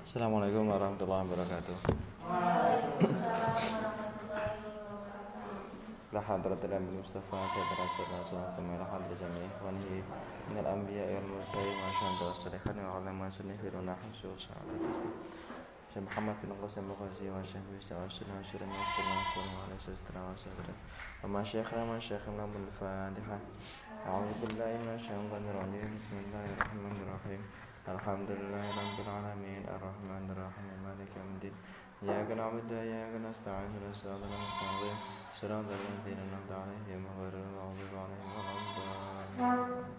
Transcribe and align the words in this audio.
Assalamualaikum 0.00 0.64
warahmatullahi 0.64 1.28
wabarakatuh. 1.28 1.76
La 6.16 6.20
hadratil 6.24 6.72
Nabi 6.72 6.88
Mustafa 6.96 7.36
sayyidina 7.44 7.84
sallallahu 7.84 8.24
alaihi 8.24 8.80
wa 8.80 8.96
wa 9.60 9.76
wal 11.20 11.28
mursalin 11.28 11.76
wa 11.84 11.92
syahada 11.92 12.24
wa 12.24 12.32
wa 12.32 13.12
wa 13.12 13.20
Muhammad 16.00 16.36
bin 16.40 16.48
wa 16.48 16.64
Bisa 16.64 17.92
wa 18.00 18.08
wa 18.08 18.08
wa 18.08 18.40
wa 18.40 19.20
wa 19.20 19.68
Alaihi 19.68 19.84
Sastra 19.84 20.20
wa 20.24 20.32
Sadra 20.32 20.72
wa 21.20 21.28
ma 21.28 21.40
Syekhna 21.44 21.84
wa 21.84 22.00
Syekhna 22.00 22.48
min 22.48 22.64
Fatihah 22.72 23.40
A'udhu 24.08 24.48
billahi 24.48 24.80
min 24.80 24.96
syaitanir 24.96 25.52
rajim 25.52 25.92
Bismillahirrahmanirrahim 25.92 27.59
Alhamdulillahi 27.90 28.70
Rabbil 28.70 29.10
Alamin 29.10 29.66
Ar-Rahman 29.66 30.22
Ar-Rahim 30.30 30.78
Malik 30.78 31.10
Yawmiddin. 31.10 31.50
Iyyaka 32.06 32.38
na'budu 32.38 32.70
wa 32.70 32.86
iyyaka 32.86 33.18
nasta'in. 33.18 33.66
Ihdinas 33.74 33.98
siratal 33.98 34.30
mustaqim. 34.30 34.94
Siratal 35.34 35.74
ladzina 35.74 36.22
an'amta 36.22 36.54
'alaihim 36.54 37.02
ghairil 37.02 37.50
maghdubi 37.50 37.90
'alaihim 37.90 38.30
waladdallin 38.30 39.90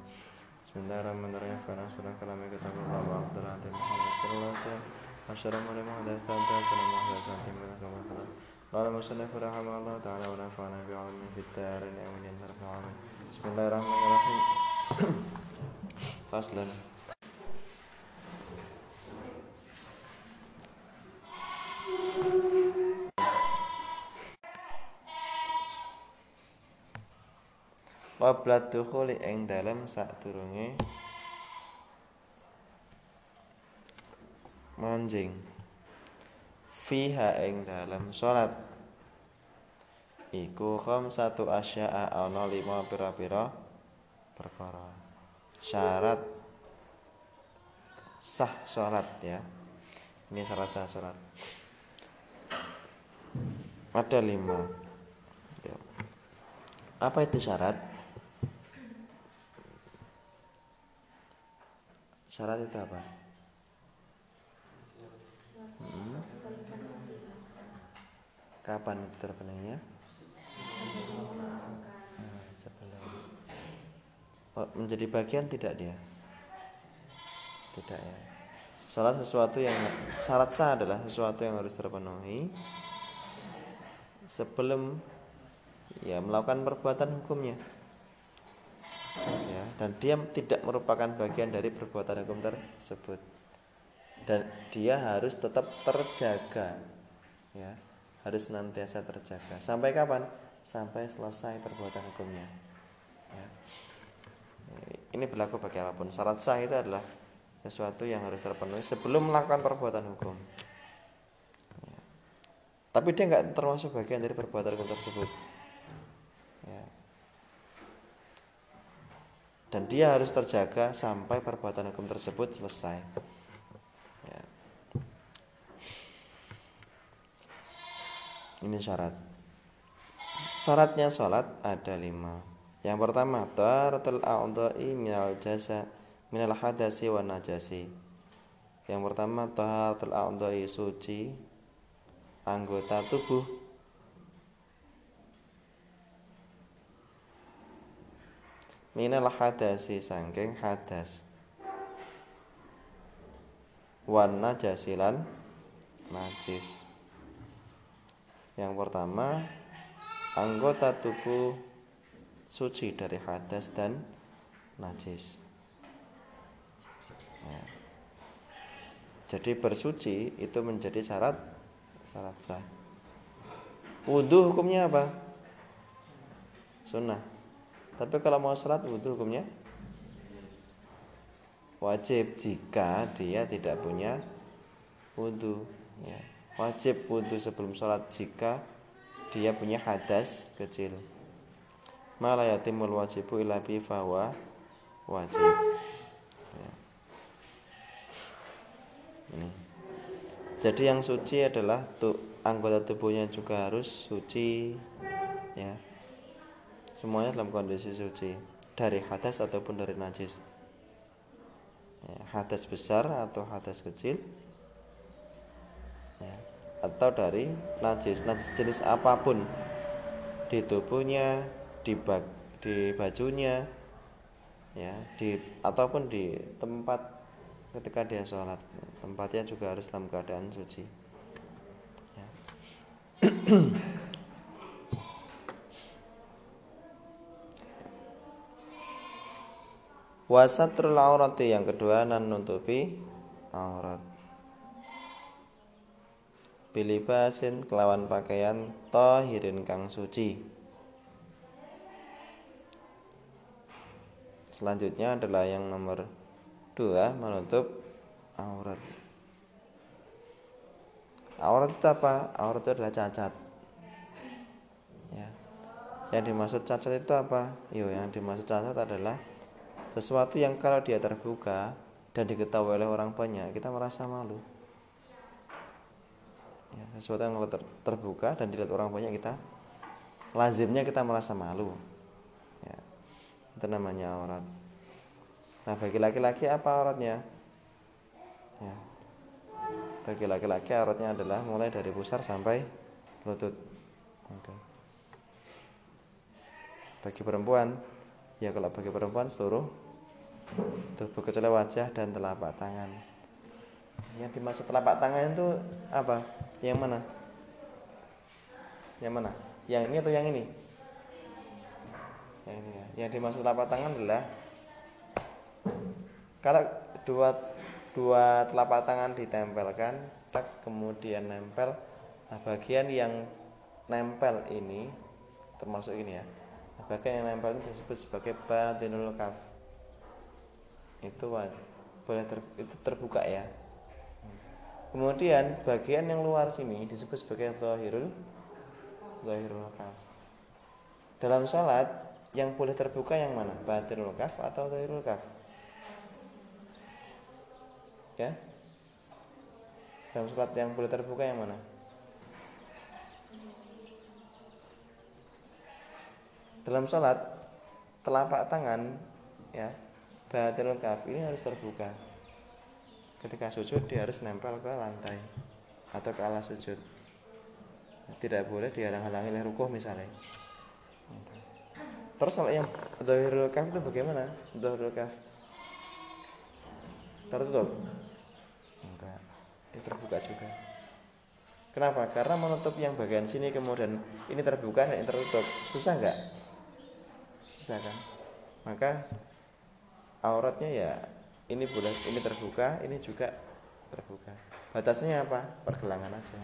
Bismillahirrahmanirrahim. 0.63 1.59
Fana 1.67 1.83
surah 1.91 2.15
kalami 2.15 2.47
kitabullah 2.47 3.01
wa 3.03 3.27
afdal 3.27 3.43
hadi 3.43 3.67
Muhammad 3.75 4.13
sallallahu 4.15 4.55
alaihi 4.55 4.63
wasallam. 4.63 4.83
Asyara 5.27 5.59
mulai 5.59 5.83
muhadatsat 5.83 6.39
dan 6.47 6.63
muhadatsat 6.95 7.43
min 7.51 7.75
kamal 7.75 8.23
Qala 8.71 8.87
musannif 8.87 9.35
rahimahullah 9.35 9.99
ta'ala 9.99 10.31
wa 10.31 10.39
nafa'ana 10.39 10.79
bi 10.87 10.95
'ilmin 10.95 11.27
fid 11.35 11.43
darin 11.59 11.91
amin 11.91 12.23
ya 12.23 12.39
rabbal 13.67 13.99
Faslan 16.31 16.71
Qabla 28.21 28.69
dukhuli 28.69 29.17
ing 29.25 29.49
dalem 29.49 29.89
sadurunge 29.89 30.77
manjing. 34.77 35.33
Fiha 36.85 37.41
ing 37.49 37.65
dalem 37.65 38.13
salat 38.13 38.53
iku 40.29 40.77
satu 41.09 41.49
asya'a 41.49 42.13
ana 42.13 42.45
lima 42.45 42.85
pira-pira 42.85 43.49
perkara. 44.37 44.85
Syarat 45.57 46.21
sah 48.21 48.53
salat 48.69 49.09
ya. 49.25 49.41
Ini 50.29 50.45
syarat 50.45 50.69
sah 50.69 50.85
salat 50.85 51.17
ada 53.91 54.19
lima. 54.21 54.61
Apa 57.01 57.25
itu 57.25 57.41
syarat 57.41 57.73
syarat 62.41 62.57
itu 62.57 62.73
apa? 62.73 62.97
Hmm? 65.77 66.17
kapan 68.65 68.97
itu 68.97 69.17
terpenuhinya? 69.21 69.77
Nah, 72.17 72.41
sebelum 72.57 73.05
oh, 74.57 74.67
menjadi 74.73 75.05
bagian 75.05 75.45
tidak 75.53 75.77
dia? 75.77 75.93
Tidak 77.77 77.99
ya. 78.01 78.17
Salat 78.89 79.21
sesuatu 79.21 79.61
yang 79.61 79.77
syarat 80.17 80.49
sah 80.49 80.73
adalah 80.73 80.97
sesuatu 81.05 81.45
yang 81.45 81.61
harus 81.61 81.77
terpenuhi 81.77 82.49
sebelum 84.25 84.97
ya 86.09 86.17
melakukan 86.17 86.65
perbuatan 86.65 87.21
hukumnya 87.21 87.53
ya 89.19 89.63
dan 89.81 89.97
dia 89.97 90.15
tidak 90.31 90.61
merupakan 90.61 91.09
bagian 91.17 91.49
dari 91.49 91.73
perbuatan 91.73 92.21
hukum 92.23 92.39
tersebut. 92.39 93.19
Dan 94.21 94.45
dia 94.69 95.01
harus 95.01 95.33
tetap 95.33 95.65
terjaga 95.81 96.77
ya. 97.57 97.73
Harus 98.21 98.53
nantiasa 98.53 99.01
terjaga. 99.01 99.57
Sampai 99.57 99.97
kapan? 99.97 100.21
Sampai 100.61 101.09
selesai 101.09 101.57
perbuatan 101.65 102.05
hukumnya 102.13 102.45
ya. 103.33 103.47
ini 105.17 105.25
berlaku 105.25 105.57
bagi 105.57 105.81
apa 105.81 105.97
pun. 105.97 106.13
Syarat 106.13 106.37
sah 106.37 106.61
itu 106.61 106.77
adalah 106.77 107.01
sesuatu 107.65 108.05
yang 108.05 108.21
harus 108.21 108.41
terpenuhi 108.45 108.85
sebelum 108.85 109.33
melakukan 109.33 109.65
perbuatan 109.65 110.05
hukum. 110.13 110.37
Ya. 110.37 111.97
tapi 112.93 113.17
dia 113.17 113.25
nggak 113.25 113.57
termasuk 113.57 113.97
bagian 113.97 114.21
dari 114.21 114.37
perbuatan 114.37 114.77
hukum 114.77 114.89
tersebut 114.93 115.50
dan 119.71 119.87
dia 119.87 120.11
harus 120.11 120.35
terjaga 120.35 120.91
sampai 120.91 121.39
perbuatan 121.39 121.95
hukum 121.95 122.03
tersebut 122.11 122.51
selesai. 122.51 122.99
Ya. 124.27 124.41
ini 128.67 128.77
syarat. 128.83 129.15
Syaratnya 130.59 131.07
sholat 131.07 131.47
ada 131.63 131.95
lima. 131.95 132.43
Yang 132.83 132.97
pertama 132.99 133.47
taratul 133.55 134.19
a'dha'i 134.21 134.93
minal 134.93 135.39
jasa 135.39 135.87
minal 136.35 136.51
hadasi 136.51 137.07
wa 137.07 137.23
najasi. 137.23 137.87
Yang 138.91 139.01
pertama 139.07 139.47
taharatul 139.55 140.11
a'dha'i 140.11 140.67
suci 140.67 141.31
anggota 142.43 143.07
tubuh 143.07 143.70
minal 148.91 149.31
hadasi 149.31 150.03
sangking 150.03 150.59
hadas. 150.59 151.23
Wan 154.03 154.43
najasilan 154.43 155.23
najis. 156.11 156.83
Yang 158.59 158.73
pertama 158.75 159.47
anggota 160.35 160.91
tubuh 160.99 161.55
suci 162.51 162.91
dari 162.91 163.15
hadas 163.23 163.71
dan 163.71 163.95
najis. 164.75 165.39
Ya. 167.41 167.63
jadi 169.33 169.57
bersuci 169.57 170.37
itu 170.37 170.59
menjadi 170.61 170.99
syarat 171.01 171.39
syarat 172.05 172.37
sah. 172.43 172.63
Wudhu 174.03 174.51
hukumnya 174.51 174.85
apa? 174.91 175.09
Sunnah 176.85 177.40
tapi 178.01 178.17
kalau 178.17 178.41
mau 178.41 178.57
sholat 178.57 178.81
wudhu 178.81 179.13
hukumnya? 179.13 179.45
Wajib 181.77 182.33
jika 182.33 183.05
dia 183.13 183.45
tidak 183.45 183.77
punya 183.77 184.17
wudhu 185.13 185.69
ya. 186.01 186.17
wajib 186.57 187.05
wudhu 187.05 187.37
sebelum 187.37 187.77
sholat 187.77 188.09
jika 188.09 188.57
dia 189.29 189.53
punya 189.53 189.77
hadas 189.77 190.49
kecil. 190.57 190.89
Malayatimul 192.17 192.89
wajibu 192.89 193.37
ila 193.37 193.61
bi 193.61 193.77
fawa 193.77 194.33
wajib. 195.05 195.53
Ya. 196.57 196.71
ini. 199.37 199.49
Jadi 200.57 200.89
yang 200.89 201.05
suci 201.05 201.45
adalah 201.45 201.85
tuh 202.01 202.17
anggota 202.41 202.81
tubuhnya 202.81 203.29
juga 203.29 203.69
harus 203.69 203.85
suci 203.85 204.73
ya 205.53 205.90
semuanya 207.01 207.33
dalam 207.33 207.49
kondisi 207.49 207.97
suci. 207.97 208.37
Dari 208.77 209.01
hadas 209.09 209.41
ataupun 209.41 209.81
dari 209.81 209.97
najis. 209.97 210.37
Ya, 212.05 212.21
hadas 212.37 212.69
besar 212.69 213.09
atau 213.09 213.41
hadas 213.49 213.81
kecil? 213.81 214.21
Ya, 216.21 216.35
atau 216.85 217.09
dari 217.09 217.49
najis. 217.81 218.21
Najis 218.29 218.53
jenis 218.53 218.85
apa 218.85 219.17
pun. 219.25 219.41
Di 220.53 220.61
tubuhnya 220.61 221.41
di 221.81 221.97
bag 221.97 222.21
di 222.61 222.93
bajunya 222.93 223.65
ya 224.77 224.93
di 225.17 225.41
ataupun 225.65 226.13
di 226.13 226.37
tempat 226.61 227.01
ketika 227.73 228.05
dia 228.05 228.21
sholat. 228.21 228.61
Tempatnya 229.01 229.41
juga 229.49 229.73
harus 229.73 229.89
dalam 229.89 230.05
keadaan 230.05 230.53
suci. 230.53 230.85
Ya. 232.13 232.27
wasatrul 240.31 240.95
aurati 240.95 241.51
yang 241.51 241.67
kedua 241.67 242.07
nan 242.07 242.31
nutupi 242.31 242.95
aurat 243.51 243.99
bilibasin 246.71 247.67
kelawan 247.67 248.07
pakaian 248.07 248.71
tohirin 248.95 249.67
kang 249.67 249.91
suci. 249.91 250.39
Selanjutnya 254.55 255.19
adalah 255.19 255.43
yang 255.43 255.67
nomor 255.67 256.07
dua 256.77 257.11
menutup 257.11 257.67
aurat. 258.39 258.79
Aurat 261.41 261.73
itu 261.73 261.87
apa? 261.89 262.31
Aurat 262.37 262.61
itu 262.61 262.71
adalah 262.77 262.93
cacat. 262.93 263.33
Ya. 265.11 265.27
Yang 266.13 266.23
dimaksud 266.31 266.61
cacat 266.63 267.03
itu 267.03 267.13
apa? 267.17 267.57
Yo 267.73 267.89
yang 267.89 268.13
dimaksud 268.13 268.45
cacat 268.45 268.77
adalah 268.77 269.17
sesuatu 269.91 270.39
yang 270.39 270.55
kalau 270.55 270.79
dia 270.79 270.97
terbuka 271.03 271.75
dan 272.15 272.23
diketahui 272.27 272.79
oleh 272.79 272.87
orang 272.87 273.11
banyak 273.11 273.51
kita 273.51 273.67
merasa 273.67 274.07
malu. 274.07 274.39
Ya, 276.71 276.85
sesuatu 276.95 277.27
yang 277.27 277.35
ter 277.51 277.59
terbuka 277.83 278.39
dan 278.39 278.47
dilihat 278.47 278.71
orang 278.71 278.87
banyak 278.91 279.11
kita 279.19 279.35
lazimnya 280.31 280.87
kita 280.87 281.03
merasa 281.03 281.35
malu. 281.35 281.75
Ya, 282.63 282.79
itu 283.59 283.65
namanya 283.67 284.15
aurat. 284.15 284.43
Nah 285.67 285.75
bagi 285.75 285.99
laki-laki 285.99 286.47
apa 286.47 286.69
auratnya? 286.71 287.19
Ya. 288.61 288.75
bagi 290.01 290.25
laki-laki 290.25 290.73
auratnya 290.73 291.13
adalah 291.13 291.45
mulai 291.45 291.69
dari 291.69 291.93
pusar 291.93 292.25
sampai 292.25 292.65
lutut. 293.25 293.53
Bagi 297.01 297.21
perempuan 297.25 297.73
ya 298.41 298.49
kalau 298.51 298.73
bagi 298.73 298.89
perempuan 298.89 299.29
seluruh 299.29 299.69
tubuh 300.97 301.21
kecuali 301.23 301.47
wajah 301.47 301.93
dan 301.93 302.11
telapak 302.11 302.57
tangan 302.59 302.91
yang 304.19 304.31
dimaksud 304.35 304.67
telapak 304.67 304.99
tangan 304.99 305.31
itu 305.31 305.47
apa 305.93 306.19
yang 306.61 306.77
mana? 306.77 306.99
Yang 309.01 309.13
mana? 309.17 309.31
Yang 309.65 309.83
ini 309.87 309.95
atau 309.97 310.11
yang 310.11 310.25
ini? 310.29 310.43
Yang 312.45 312.55
ini 312.59 312.71
ya. 312.75 312.85
Yang 313.05 313.09
dimaksud 313.17 313.41
telapak 313.41 313.67
tangan 313.71 313.97
adalah 313.97 314.21
kalau 316.41 316.63
dua 317.05 317.29
dua 317.97 318.45
telapak 318.49 318.85
tangan 318.85 319.17
ditempelkan, 319.17 319.93
kemudian 320.65 321.29
nempel, 321.29 321.77
nah 322.29 322.39
bagian 322.45 322.89
yang 322.89 323.25
nempel 323.89 324.41
ini 324.53 324.89
termasuk 325.57 325.97
ini 325.97 326.21
ya. 326.21 326.25
Bagian 326.91 327.23
yang 327.23 327.39
nempel 327.39 327.55
ini 327.55 327.63
disebut 327.71 327.95
sebagai 327.95 328.35
batinul 328.51 329.15
kaf. 329.15 329.31
Itu 330.99 331.31
boleh 331.31 332.25
ter, 332.27 332.43
itu 332.59 332.75
terbuka 332.83 333.23
ya 333.23 333.47
Kemudian 334.91 335.55
bagian 335.63 336.03
yang 336.11 336.19
luar 336.19 336.51
sini 336.51 336.83
disebut 336.83 337.15
sebagai 337.15 337.55
zahirul 337.55 338.11
zahirul 339.23 339.71
kaf. 339.79 339.95
Dalam 341.23 341.47
salat 341.47 341.87
yang 342.35 342.59
boleh 342.59 342.75
terbuka 342.75 343.15
yang 343.15 343.31
mana? 343.31 343.55
Batinul 343.63 344.11
kaf 344.19 344.35
atau 344.43 344.67
zahirul 344.67 344.99
kaf? 344.99 345.23
Ya? 348.19 348.35
Dalam 350.11 350.27
salat 350.27 350.51
yang 350.59 350.75
boleh 350.75 350.91
terbuka 350.91 351.23
yang 351.23 351.39
mana? 351.39 351.55
Dalam 356.61 356.85
salat 356.85 357.17
telapak 358.05 358.45
tangan 358.49 358.85
ya 359.49 359.69
batinul 360.29 360.77
kaf 360.77 361.09
ini 361.09 361.25
harus 361.25 361.41
terbuka. 361.41 361.89
Ketika 363.21 363.49
sujud 363.49 363.85
dia 363.89 364.05
harus 364.05 364.21
nempel 364.21 364.61
ke 364.61 364.69
lantai 364.69 365.17
atau 365.93 366.11
ke 366.13 366.21
alas 366.21 366.49
sujud. 366.49 366.77
Tidak 368.21 368.45
boleh 368.45 368.69
dihalang-halangi 368.69 369.33
oleh 369.33 369.43
rukuh 369.45 369.73
misalnya. 369.73 370.05
Terus 372.21 372.33
kalau 372.37 372.53
yang 372.53 372.69
dohirul 373.01 373.49
kaf 373.49 373.65
itu 373.73 373.81
bagaimana? 373.81 374.29
Dohirul 374.53 374.93
kaf 374.93 375.09
tertutup? 377.33 377.73
Enggak. 378.85 379.19
Ini 379.73 379.81
terbuka 379.81 380.17
juga. 380.21 380.47
Kenapa? 381.73 382.05
Karena 382.13 382.37
menutup 382.37 382.77
yang 382.77 382.93
bagian 382.93 383.25
sini 383.25 383.49
kemudian 383.49 383.97
ini 384.29 384.41
terbuka 384.45 384.85
dan 384.85 385.01
ini 385.01 385.07
tertutup. 385.09 385.45
Susah 385.73 385.97
enggak 385.97 386.40
susah 387.61 387.77
kan? 387.77 387.97
Maka 388.65 388.91
auratnya 390.25 390.69
ya 390.73 390.91
ini 391.53 391.69
boleh 391.69 391.93
ini 392.09 392.17
terbuka 392.17 392.81
ini 392.81 392.97
juga 392.97 393.29
terbuka. 393.93 394.33
Batasnya 394.73 395.21
apa? 395.21 395.45
Pergelangan 395.61 396.09
aja. 396.09 396.37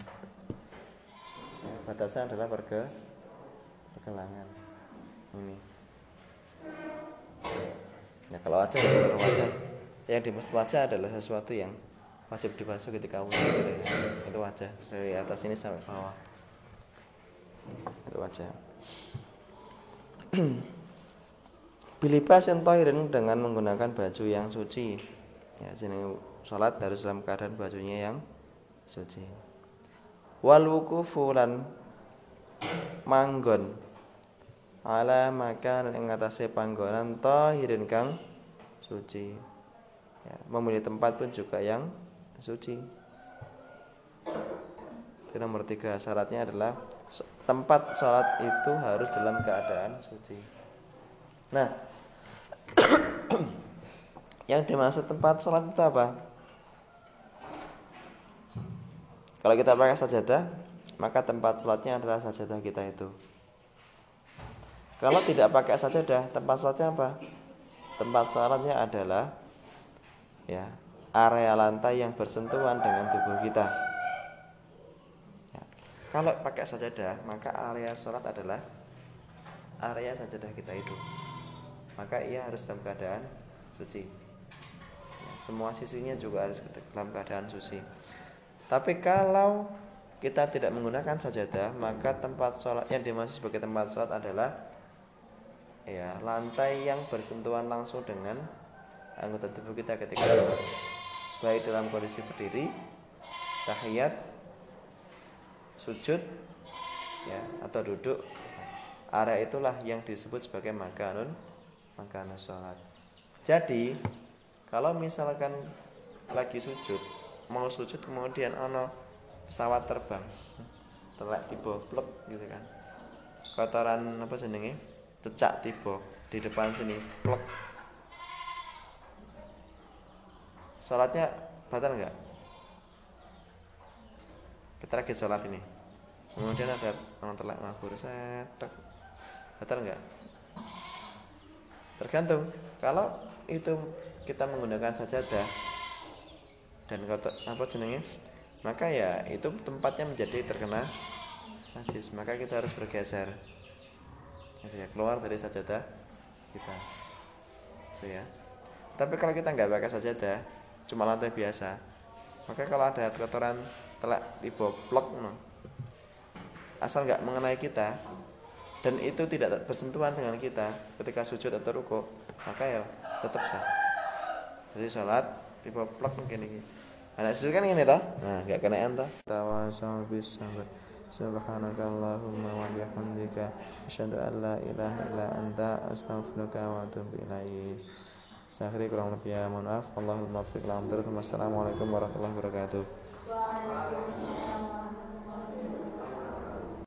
Ya, 1.58 1.74
batasnya 1.90 2.30
adalah 2.30 2.46
perge 2.46 2.86
pergelangan. 3.98 4.46
Ini. 5.34 5.56
Ya 8.30 8.38
kalau 8.38 8.62
wajah 8.62 8.78
ya 8.78 9.18
wajah. 9.18 9.50
Yang 10.06 10.22
dimaksud 10.30 10.52
wajah 10.54 10.80
adalah 10.86 11.10
sesuatu 11.10 11.50
yang 11.50 11.74
wajib 12.30 12.54
dibasuh 12.54 12.94
ketika 12.94 13.26
wudhu. 13.26 13.34
Ya. 13.34 13.74
itu 14.22 14.38
wajah. 14.38 14.70
Dari 14.94 15.18
atas 15.18 15.42
ini 15.50 15.58
sampai 15.58 15.82
bawah. 15.82 16.14
Itu 18.06 18.22
wajah 18.22 18.48
Bilibas 21.98 22.46
yang 22.46 22.62
tohirin 22.62 23.10
dengan 23.10 23.42
menggunakan 23.42 23.90
baju 23.90 24.22
yang 24.22 24.46
suci. 24.54 24.94
Ya, 25.58 25.74
sini 25.74 25.98
sholat 26.46 26.78
harus 26.78 27.02
dalam 27.02 27.26
keadaan 27.26 27.58
bajunya 27.58 28.06
yang 28.06 28.22
suci. 28.86 29.26
Wal 30.46 30.70
wukufu 30.70 31.34
lan 31.34 31.66
manggon 33.02 33.74
ala 34.86 35.34
maka 35.34 35.90
ing 35.90 36.06
atase 36.06 36.46
panggonan 36.46 37.18
tohirin 37.18 37.90
kang 37.90 38.14
suci. 38.78 39.34
Ya, 40.22 40.34
memilih 40.54 40.86
tempat 40.86 41.18
pun 41.18 41.34
juga 41.34 41.58
yang 41.58 41.90
suci. 42.38 42.78
Itu 45.26 45.36
nomor 45.42 45.66
tiga 45.66 45.98
syaratnya 45.98 46.46
adalah 46.46 46.78
tempat 47.42 47.98
sholat 47.98 48.38
itu 48.38 48.70
harus 48.78 49.10
dalam 49.10 49.42
keadaan 49.42 49.98
suci. 49.98 50.38
Nah, 51.48 51.87
yang 54.48 54.64
dimaksud 54.64 55.04
tempat 55.04 55.44
sholat 55.44 55.68
itu 55.68 55.82
apa? 55.84 56.16
Kalau 59.44 59.54
kita 59.54 59.76
pakai 59.76 59.94
sajadah, 59.94 60.42
maka 60.96 61.20
tempat 61.22 61.60
sholatnya 61.60 62.00
adalah 62.00 62.18
sajadah 62.18 62.58
kita 62.64 62.82
itu. 62.88 63.06
Kalau 64.98 65.22
tidak 65.22 65.54
pakai 65.54 65.78
sajadah, 65.78 66.32
tempat 66.32 66.56
sholatnya 66.58 66.90
apa? 66.90 67.08
Tempat 68.00 68.24
sholatnya 68.32 68.74
adalah 68.82 69.30
ya 70.48 70.64
area 71.12 71.52
lantai 71.54 72.00
yang 72.02 72.16
bersentuhan 72.16 72.80
dengan 72.80 73.06
tubuh 73.12 73.36
kita. 73.44 73.68
Ya. 75.54 75.62
Kalau 76.10 76.32
pakai 76.40 76.64
sajadah, 76.66 77.20
maka 77.28 77.52
area 77.52 77.94
sholat 77.94 78.24
adalah 78.26 78.58
area 79.78 80.16
sajadah 80.16 80.50
kita 80.56 80.72
itu 80.74 80.96
maka 81.98 82.22
ia 82.22 82.46
harus 82.46 82.62
dalam 82.62 82.78
keadaan 82.86 83.26
suci. 83.74 84.06
Semua 85.36 85.74
sisinya 85.74 86.14
juga 86.14 86.46
harus 86.46 86.62
dalam 86.94 87.10
keadaan 87.10 87.50
suci. 87.50 87.82
Tapi 88.70 89.02
kalau 89.02 89.66
kita 90.22 90.50
tidak 90.50 90.74
menggunakan 90.74 91.18
sajadah 91.18 91.74
maka 91.78 92.14
tempat 92.18 92.58
sholat 92.58 92.86
yang 92.90 93.02
dimaksud 93.02 93.38
sebagai 93.42 93.62
tempat 93.62 93.90
sholat 93.94 94.10
adalah 94.18 94.50
ya 95.86 96.18
lantai 96.22 96.86
yang 96.86 97.06
bersentuhan 97.06 97.70
langsung 97.70 98.02
dengan 98.02 98.34
anggota 99.18 99.46
tubuh 99.50 99.78
kita 99.78 99.94
ketika 99.94 100.26
baik 101.38 101.62
dalam 101.62 101.86
kondisi 101.88 102.18
berdiri 102.26 102.66
tahiyat 103.66 104.10
sujud 105.78 106.20
ya 107.26 107.40
atau 107.66 107.80
duduk. 107.82 108.18
Area 109.08 109.40
itulah 109.40 109.72
yang 109.88 110.04
disebut 110.04 110.44
sebagai 110.44 110.76
makanun 110.76 111.32
makana 111.98 112.38
sholat. 112.38 112.78
Jadi 113.42 113.90
kalau 114.70 114.94
misalkan 114.94 115.50
lagi 116.30 116.62
sujud 116.62 117.02
mau 117.50 117.66
sujud 117.66 117.98
kemudian 117.98 118.54
ono 118.54 118.86
pesawat 119.50 119.90
terbang 119.90 120.22
telak 121.18 121.42
tiba 121.50 121.82
plek 121.90 122.08
gitu 122.30 122.46
kan. 122.46 122.62
Kotoran 123.58 124.22
apa 124.22 124.34
senengnya 124.38 124.78
cecak 125.26 125.66
tiba 125.66 125.98
di 126.30 126.38
depan 126.38 126.70
sini 126.70 126.94
plek. 127.26 127.42
Sholatnya 130.78 131.26
batal 131.66 131.98
nggak? 131.98 132.14
Kita 134.86 134.94
lagi 134.94 135.12
sholat 135.18 135.42
ini. 135.50 135.60
Kemudian 136.38 136.70
ada 136.70 136.94
orang 137.18 137.34
telak 137.34 137.58
ngabur 137.58 137.98
setek 137.98 138.70
batal 139.58 139.82
nggak 139.82 139.98
tergantung. 141.98 142.48
Kalau 142.78 143.10
itu 143.50 143.74
kita 144.24 144.46
menggunakan 144.46 144.94
sajadah 144.94 145.46
dan 146.88 147.00
kotor 147.04 147.32
apa 147.44 147.64
jenenge 147.68 148.00
maka 148.64 148.88
ya 148.88 149.22
itu 149.28 149.52
tempatnya 149.62 150.08
menjadi 150.08 150.46
terkena 150.46 150.86
najis. 151.76 152.10
Maka 152.14 152.38
kita 152.38 152.62
harus 152.62 152.72
bergeser. 152.74 153.28
Ya 154.74 154.86
keluar 154.90 155.22
dari 155.22 155.38
sajadah 155.38 155.82
kita. 156.54 156.74
Gitu 157.98 158.06
ya. 158.10 158.24
Tapi 158.98 159.14
kalau 159.14 159.30
kita 159.30 159.54
nggak 159.54 159.70
pakai 159.70 159.90
sajadah 159.90 160.38
cuma 160.88 161.04
lantai 161.04 161.28
biasa 161.28 161.76
maka 162.48 162.64
kalau 162.64 162.88
ada 162.88 163.12
kotoran 163.12 163.60
telak 164.00 164.24
tiba 164.40 164.72
plek 164.88 165.06
no. 165.20 165.36
asal 166.80 167.04
nggak 167.04 167.20
mengenai 167.20 167.60
kita 167.60 167.92
dan 168.78 168.94
itu 169.02 169.26
tidak 169.26 169.66
bersentuhan 169.66 170.14
dengan 170.14 170.38
kita 170.38 170.70
ketika 171.02 171.26
sujud 171.26 171.50
atau 171.50 171.74
ruko 171.74 172.06
maka 172.46 172.62
ya 172.62 172.80
tetap 173.24 173.42
sah. 173.42 173.64
Jadi 174.78 174.86
sholat 174.86 175.26
tipe 175.66 175.82
plek 175.98 176.14
mungkin 176.14 176.46
ini. 176.46 176.60
Anak 177.18 177.34
sujud 177.34 177.50
kan 177.50 177.66
ini 177.66 177.82
toh? 177.82 177.98
Nah 178.22 178.46
nggak 178.46 178.62
kena 178.62 178.86
ento 178.86 179.02
tawasau 179.26 180.06
bis 180.06 180.38
sabar 180.38 180.62
subhanaka 181.10 181.82
allahumma 181.82 182.54
wa 182.54 182.66
bihamdika. 182.70 183.50
Asyhadu 183.90 184.22
an 184.22 184.38
la 184.38 184.54
ilaha 184.62 184.98
illa 185.10 185.26
anta. 185.34 185.82
Astaghfiruka 185.90 186.62
wa 186.62 186.86
atubu 186.86 187.18
ilaik 187.18 187.82
Saya 188.48 188.72
kurang 188.88 189.12
lebih 189.12 189.34
ya 189.34 189.50
mohon 189.50 189.66
maaf. 189.66 189.90
Allahumma 189.98 190.46
fiqh 190.46 190.64
Assalamualaikum 190.64 191.90
warahmatullahi 191.90 192.34
wabarakatuh 192.38 194.37